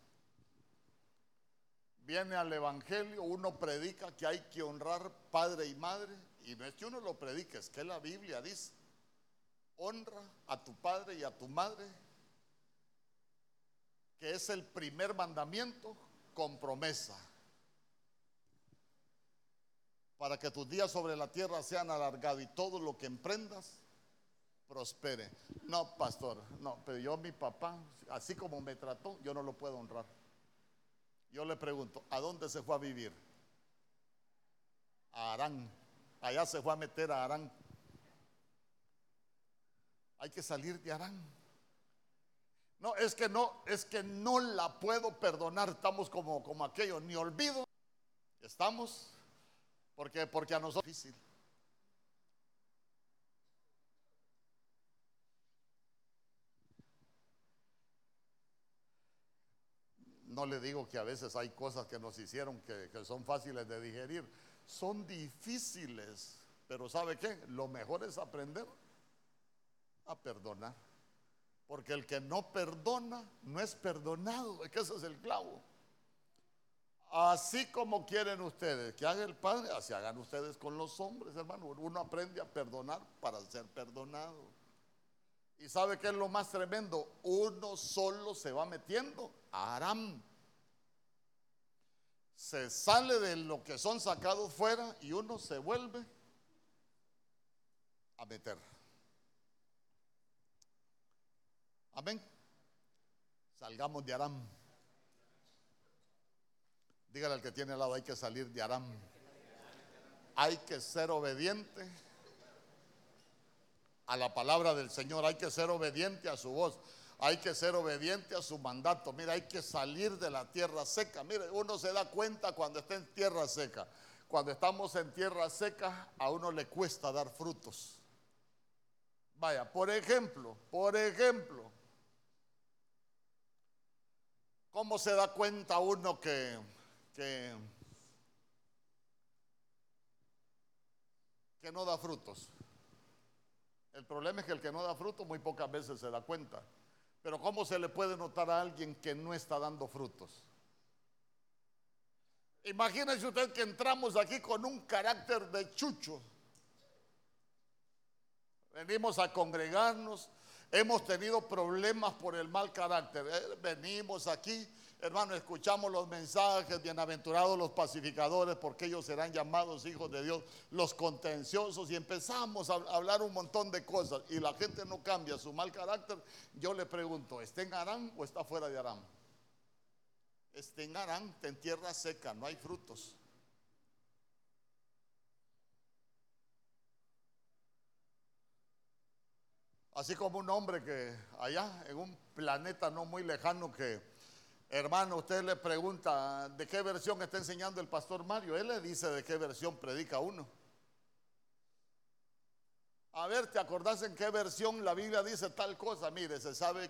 [2.04, 6.74] Viene al Evangelio, uno predica que hay que honrar padre y madre, y no es
[6.74, 8.72] que uno lo predique, es que la Biblia dice,
[9.82, 11.86] honra a tu padre y a tu madre
[14.20, 15.98] que es el primer mandamiento
[16.36, 17.18] con promesa.
[20.20, 23.82] Para que tus días sobre la tierra sean alargados y todo lo que emprendas
[24.68, 25.28] prospere.
[25.64, 27.76] No, pastor, no, pero yo mi papá,
[28.12, 30.06] así como me trató, yo no lo puedo honrar.
[31.32, 33.12] Yo le pregunto, ¿a dónde se fue a vivir?
[35.14, 35.68] A Arán.
[36.22, 37.52] Allá se fue a meter a Arán.
[40.22, 41.20] Hay que salir de Arán.
[42.80, 45.70] No, es que no, es que no la puedo perdonar.
[45.70, 47.68] Estamos como, como aquello, ni olvido.
[48.40, 49.10] Estamos,
[49.96, 51.20] porque, porque a nosotros es difícil.
[60.28, 63.68] No le digo que a veces hay cosas que nos hicieron que, que son fáciles
[63.68, 64.32] de digerir.
[64.68, 67.44] Son difíciles, pero ¿sabe qué?
[67.48, 68.68] Lo mejor es aprender
[70.06, 70.76] a perdonar.
[71.68, 74.64] Porque el que no perdona no es perdonado.
[74.64, 75.62] Es que ese es el clavo.
[77.12, 81.66] Así como quieren ustedes que haga el Padre, así hagan ustedes con los hombres, hermano.
[81.66, 84.50] Uno aprende a perdonar para ser perdonado.
[85.60, 87.20] ¿Y sabe qué es lo más tremendo?
[87.24, 90.24] Uno solo se va metiendo a Aram.
[92.34, 96.04] Se sale de lo que son sacados fuera y uno se vuelve
[98.18, 98.58] a meter.
[101.94, 102.22] Amén.
[103.60, 104.48] Salgamos de Aram.
[107.10, 108.86] Dígale al que tiene al lado, hay que salir de Aram.
[110.36, 111.88] Hay que ser obediente
[114.08, 116.78] a la palabra del Señor, hay que ser obediente a su voz,
[117.20, 119.14] hay que ser obediente a su mandato.
[119.14, 121.24] Mira, hay que salir de la tierra seca.
[121.24, 123.88] Mire, uno se da cuenta cuando está en tierra seca.
[124.28, 128.00] Cuando estamos en tierra seca, a uno le cuesta dar frutos.
[129.36, 131.71] Vaya, por ejemplo, por ejemplo,
[134.72, 136.58] ¿cómo se da cuenta uno que,
[137.16, 137.56] que,
[141.72, 142.50] no da frutos?
[143.94, 146.64] El problema es que el que no da frutos muy pocas veces se da cuenta.
[147.22, 150.44] Pero ¿cómo se le puede notar a alguien que no está dando frutos?
[152.64, 156.22] Imagínese usted que entramos aquí con un carácter de chucho.
[158.74, 160.30] Venimos a congregarnos,
[160.72, 163.26] hemos tenido problemas por el mal carácter.
[163.28, 164.68] Eh, venimos aquí,
[165.02, 170.94] hermano, escuchamos los mensajes, bienaventurados los pacificadores, porque ellos serán llamados hijos de Dios, los
[170.94, 175.52] contenciosos, y empezamos a hablar un montón de cosas, y la gente no cambia su
[175.52, 176.18] mal carácter.
[176.54, 179.00] Yo le pregunto, ¿está en Arán o está fuera de Arán?
[180.54, 183.16] Está en Arán, en tierra seca, no hay frutos.
[189.94, 194.02] Así como un hombre que allá, en un planeta no muy lejano, que
[194.70, 198.56] hermano, usted le pregunta de qué versión está enseñando el pastor Mario.
[198.56, 200.48] Él le dice de qué versión predica uno.
[203.14, 206.10] A ver, ¿te acordás en qué versión la Biblia dice tal cosa?
[206.10, 206.90] Mire, se sabe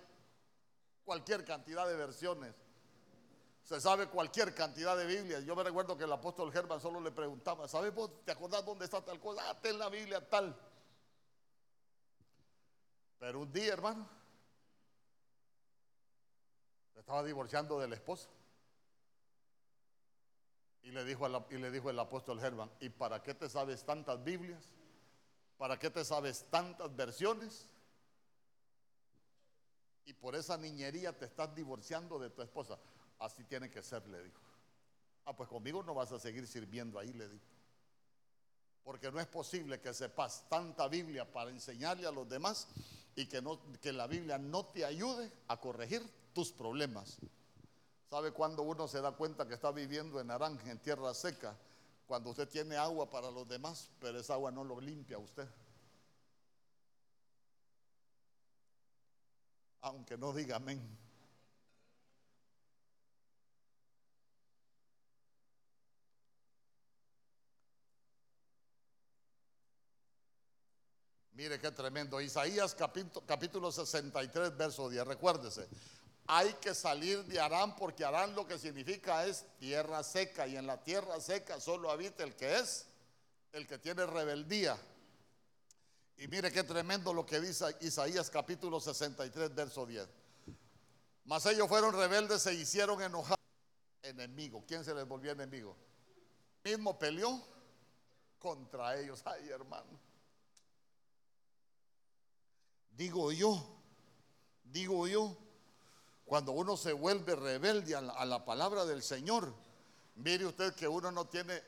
[1.03, 2.53] cualquier cantidad de versiones.
[3.63, 5.43] Se sabe cualquier cantidad de Biblias.
[5.43, 8.11] Yo me recuerdo que el apóstol Germán solo le preguntaba, ¿sabes vos?
[8.23, 9.41] ¿Te acordás dónde está tal cosa?
[9.49, 10.55] Ah, en la Biblia tal.
[13.21, 14.03] Pero un día, hermano,
[16.95, 18.27] estaba divorciando de la esposa.
[20.81, 24.23] Y le dijo, y le dijo el apóstol Germán, ¿y para qué te sabes tantas
[24.23, 24.63] Biblias?
[25.59, 27.69] ¿Para qué te sabes tantas versiones?
[30.05, 32.79] Y por esa niñería te estás divorciando de tu esposa.
[33.19, 34.41] Así tiene que ser, le dijo.
[35.25, 37.45] Ah, pues conmigo no vas a seguir sirviendo ahí, le dijo.
[38.83, 42.67] Porque no es posible que sepas tanta Biblia para enseñarle a los demás
[43.15, 46.01] y que, la Biblia no te ayude a corregir
[46.33, 47.17] tus problemas.
[48.09, 51.55] ¿Sabe cuando uno se da cuenta que está viviendo en naranja, en tierra seca?
[52.07, 55.47] Cuando usted tiene agua para los demás, pero esa agua no lo limpia a usted.
[59.81, 60.81] Aunque no diga amén.
[71.41, 72.21] Mire qué tremendo.
[72.21, 75.07] Isaías capítulo, capítulo 63, verso 10.
[75.07, 75.67] Recuérdese,
[76.27, 80.67] hay que salir de Arán porque Arán lo que significa es tierra seca y en
[80.67, 82.85] la tierra seca solo habita el que es,
[83.53, 84.77] el que tiene rebeldía.
[86.17, 90.07] Y mire qué tremendo lo que dice Isaías capítulo 63, verso 10.
[91.25, 93.39] Mas ellos fueron rebeldes, se hicieron enojar.
[94.03, 94.63] Enemigo.
[94.67, 95.75] ¿Quién se les volvió enemigo?
[96.63, 97.43] Mismo peleó
[98.37, 99.23] contra ellos.
[99.25, 100.10] Ay, hermano.
[103.01, 103.59] Digo yo,
[104.63, 105.35] digo yo,
[106.23, 109.51] cuando uno se vuelve rebelde a la, palabra del Señor,
[110.17, 111.63] mire usted que uno no tiene,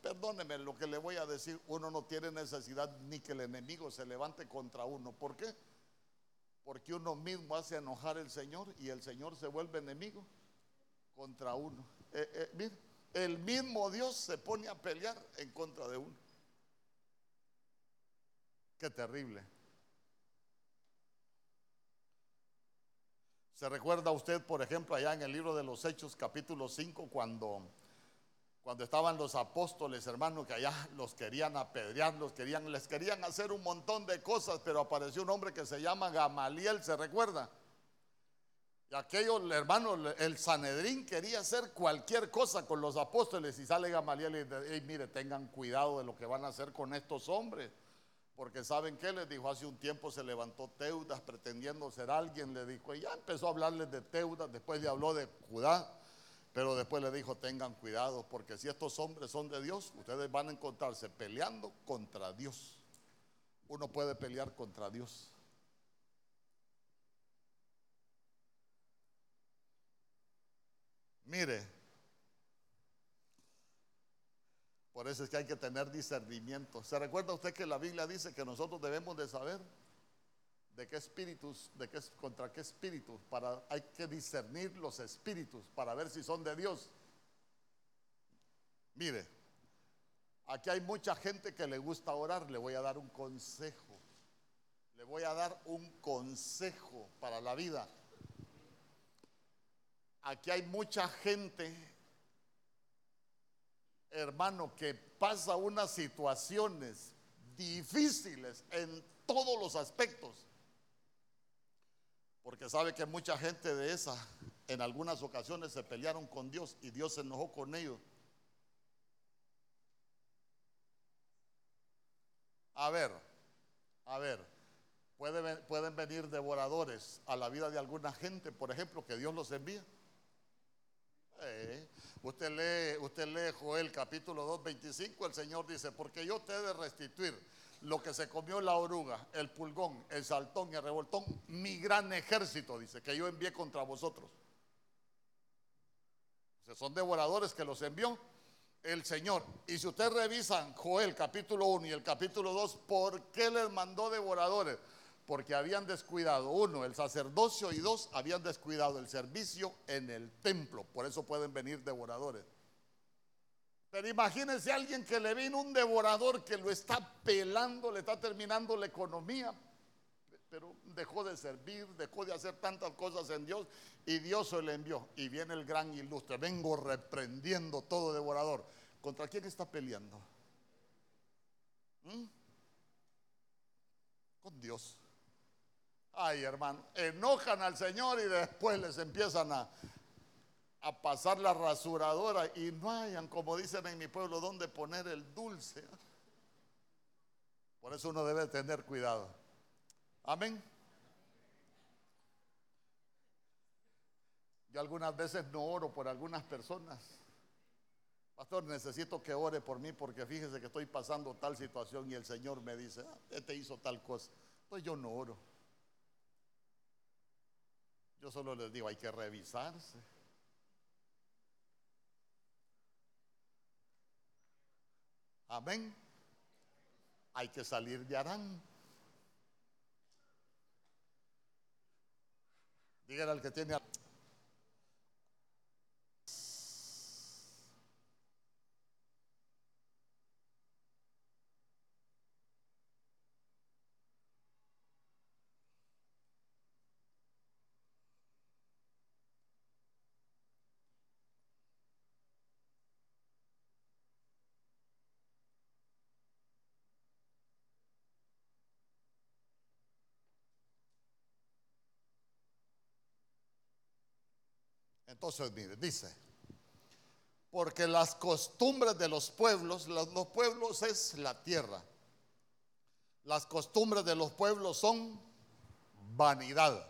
[0.00, 3.90] perdóneme lo que le voy a decir, uno no tiene necesidad ni que el enemigo
[3.90, 5.12] se levante contra uno.
[5.12, 5.54] ¿Por qué?
[6.64, 10.24] Porque uno mismo hace enojar al Señor y el Señor se vuelve enemigo
[11.14, 11.84] contra uno.
[12.10, 12.78] Eh, eh, mire,
[13.12, 16.16] el mismo Dios se pone a pelear en contra de uno.
[18.78, 19.53] Qué terrible.
[23.54, 27.62] ¿Se recuerda usted, por ejemplo, allá en el libro de los Hechos, capítulo 5, cuando,
[28.64, 33.52] cuando estaban los apóstoles, hermanos, que allá los querían apedrear, los querían, les querían hacer
[33.52, 37.48] un montón de cosas, pero apareció un hombre que se llama Gamaliel, ¿se recuerda?
[38.90, 44.34] Y aquellos, hermanos, el Sanedrín quería hacer cualquier cosa con los apóstoles y sale Gamaliel
[44.34, 47.70] y dice, mire, tengan cuidado de lo que van a hacer con estos hombres.
[48.36, 52.66] Porque saben qué les dijo hace un tiempo se levantó Teudas pretendiendo ser alguien, le
[52.66, 56.00] dijo, y ya empezó a hablarles de Teudas, después le habló de Judá,
[56.52, 60.48] pero después le dijo, tengan cuidado, porque si estos hombres son de Dios, ustedes van
[60.48, 62.78] a encontrarse peleando contra Dios.
[63.68, 65.30] Uno puede pelear contra Dios.
[71.24, 71.73] Mire,
[74.94, 76.82] Por eso es que hay que tener discernimiento.
[76.82, 79.60] ¿Se recuerda usted que la Biblia dice que nosotros debemos de saber
[80.76, 85.94] de qué espíritus, de qué contra qué espíritus, para hay que discernir los espíritus para
[85.94, 86.90] ver si son de Dios.
[88.94, 89.26] Mire,
[90.46, 93.98] aquí hay mucha gente que le gusta orar, le voy a dar un consejo.
[94.96, 97.88] Le voy a dar un consejo para la vida.
[100.22, 101.93] Aquí hay mucha gente,
[104.14, 107.12] hermano, que pasa unas situaciones
[107.56, 110.46] difíciles en todos los aspectos.
[112.42, 114.16] Porque sabe que mucha gente de esa
[114.68, 117.98] en algunas ocasiones se pelearon con Dios y Dios se enojó con ellos.
[122.74, 123.12] A ver,
[124.04, 124.44] a ver,
[125.16, 129.84] pueden venir devoradores a la vida de alguna gente, por ejemplo, que Dios los envía.
[131.46, 131.88] Eh,
[132.22, 136.62] usted, lee, usted lee Joel capítulo 2, 25, el Señor dice, porque yo te he
[136.62, 137.38] de restituir
[137.82, 142.12] lo que se comió la oruga, el pulgón, el saltón y el revoltón, mi gran
[142.12, 144.30] ejército, dice, que yo envié contra vosotros.
[146.66, 148.18] O son devoradores que los envió
[148.82, 149.44] el Señor.
[149.66, 154.08] Y si ustedes revisan Joel capítulo 1 y el capítulo 2, ¿por qué les mandó
[154.08, 154.78] devoradores?
[155.26, 160.84] Porque habían descuidado, uno, el sacerdocio y dos, habían descuidado el servicio en el templo.
[160.84, 162.44] Por eso pueden venir devoradores.
[163.90, 168.20] Pero imagínense a alguien que le vino un devorador que lo está pelando, le está
[168.20, 169.54] terminando la economía,
[170.50, 173.66] pero dejó de servir, dejó de hacer tantas cosas en Dios
[174.04, 175.08] y Dios se le envió.
[175.16, 178.66] Y viene el gran ilustre, vengo reprendiendo todo devorador.
[179.00, 180.18] ¿Contra quién está peleando?
[182.04, 182.24] ¿Mm?
[184.42, 184.98] Con Dios.
[186.16, 189.68] Ay, hermano, enojan al Señor y después les empiezan a,
[190.82, 195.34] a pasar la rasuradora y no hayan, como dicen en mi pueblo, donde poner el
[195.34, 195.82] dulce.
[197.80, 199.28] Por eso uno debe tener cuidado.
[200.24, 200.62] Amén.
[204.72, 207.02] Yo algunas veces no oro por algunas personas.
[208.34, 212.24] Pastor, necesito que ore por mí porque fíjese que estoy pasando tal situación y el
[212.24, 214.32] Señor me dice, ah, este hizo tal cosa.
[214.64, 215.53] Entonces yo no oro.
[218.24, 220.02] Yo solo les digo, hay que revisarse.
[225.48, 225.94] Amén.
[227.34, 228.62] Hay que salir de Arán.
[233.06, 233.74] Díganle al que tiene
[265.14, 266.12] Entonces, mire, dice,
[267.52, 271.80] porque las costumbres de los pueblos, los, pueblos es la tierra.
[273.22, 275.20] Las costumbres de los pueblos son
[276.16, 276.84] vanidad.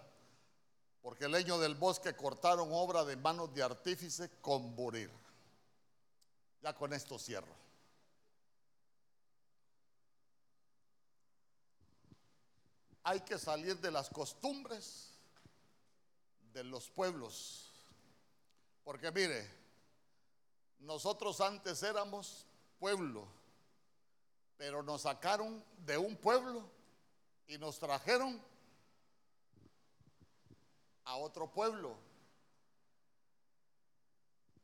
[1.03, 5.11] Porque el leño del bosque cortaron obra de manos de artífice con burir.
[6.63, 7.55] Ya con esto cierro.
[13.03, 15.11] Hay que salir de las costumbres
[16.55, 17.64] de los pueblos
[18.85, 19.51] porque mire,
[20.79, 22.47] nosotros antes éramos
[22.79, 23.27] pueblo,
[24.57, 26.69] pero nos sacaron de un pueblo
[27.47, 28.41] y nos trajeron
[31.05, 31.97] a otro pueblo.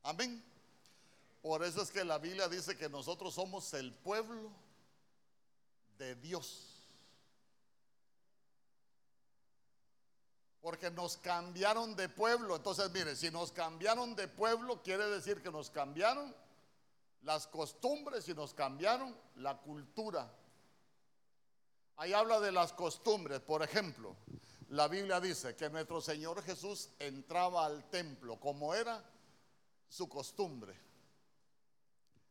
[0.02, 0.42] Amén.
[1.42, 4.50] Por eso es que la Biblia dice que nosotros somos el pueblo
[5.98, 6.69] de Dios.
[10.60, 12.56] Porque nos cambiaron de pueblo.
[12.56, 16.34] Entonces, mire, si nos cambiaron de pueblo, quiere decir que nos cambiaron
[17.22, 20.30] las costumbres y nos cambiaron la cultura.
[21.96, 23.40] Ahí habla de las costumbres.
[23.40, 24.16] Por ejemplo,
[24.70, 29.02] la Biblia dice que nuestro Señor Jesús entraba al templo como era
[29.88, 30.78] su costumbre.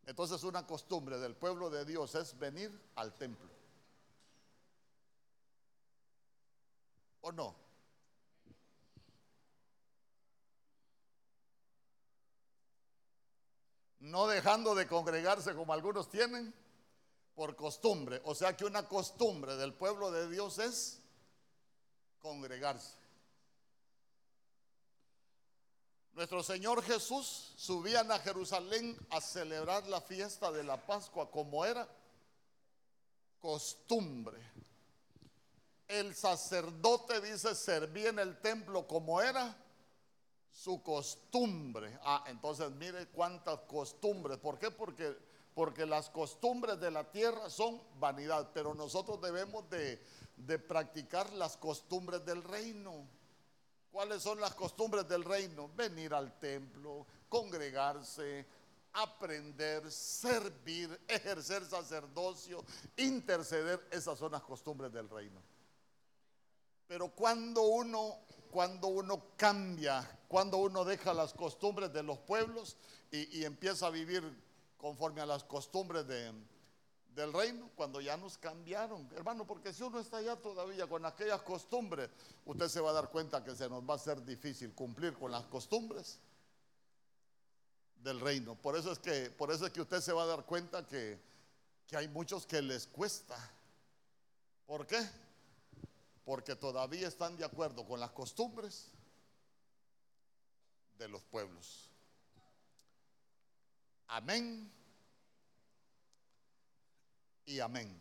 [0.05, 3.49] Entonces una costumbre del pueblo de Dios es venir al templo.
[7.21, 7.68] ¿O no?
[13.99, 16.53] No dejando de congregarse como algunos tienen
[17.35, 18.21] por costumbre.
[18.25, 21.01] O sea que una costumbre del pueblo de Dios es
[22.19, 22.97] congregarse.
[26.13, 31.87] Nuestro Señor Jesús subían a Jerusalén a celebrar la fiesta de la Pascua como era
[33.39, 34.37] costumbre.
[35.87, 39.55] el sacerdote dice servía en el templo como era
[40.63, 41.97] su costumbre.
[42.03, 44.37] Ah, entonces mire cuántas costumbres.
[44.37, 44.69] ¿Por qué?
[44.69, 45.15] Porque,
[45.53, 50.03] porque las costumbres de la tierra son vanidad, pero nosotros debemos de,
[50.35, 53.07] de practicar las costumbres del reino.
[53.89, 55.69] ¿Cuáles son las costumbres del reino?
[55.75, 58.45] Venir al templo, congregarse,
[58.93, 62.65] aprender, servir, ejercer sacerdocio,
[62.97, 63.87] interceder.
[63.91, 65.41] Esas son las costumbres del reino.
[66.89, 68.17] Pero cuando uno,
[68.49, 72.77] cuando uno cambia, cuando uno deja las costumbres de los pueblos
[73.11, 74.23] y, empieza a vivir
[74.75, 80.17] conforme a las costumbres del reino, cuando ya nos cambiaron, hermano, porque si uno está
[80.17, 82.09] allá todavía con aquellas costumbres,
[82.43, 85.29] usted se va a dar cuenta que se nos va a ser difícil cumplir con
[85.29, 86.17] las costumbres
[88.01, 88.55] del reino.
[88.55, 91.19] Por eso es que, por eso es que usted se va a dar cuenta que,
[91.85, 93.37] que hay muchos que les cuesta.
[94.65, 95.07] ¿Por qué?
[96.29, 98.91] Porque todavía están de acuerdo con las costumbres
[100.99, 101.89] de los pueblos.
[104.09, 104.71] Amén
[107.47, 107.99] y amén.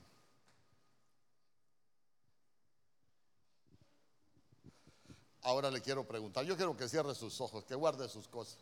[5.40, 8.58] Ahora le quiero preguntar, yo quiero que cierre sus ojos, que guarde sus cosas.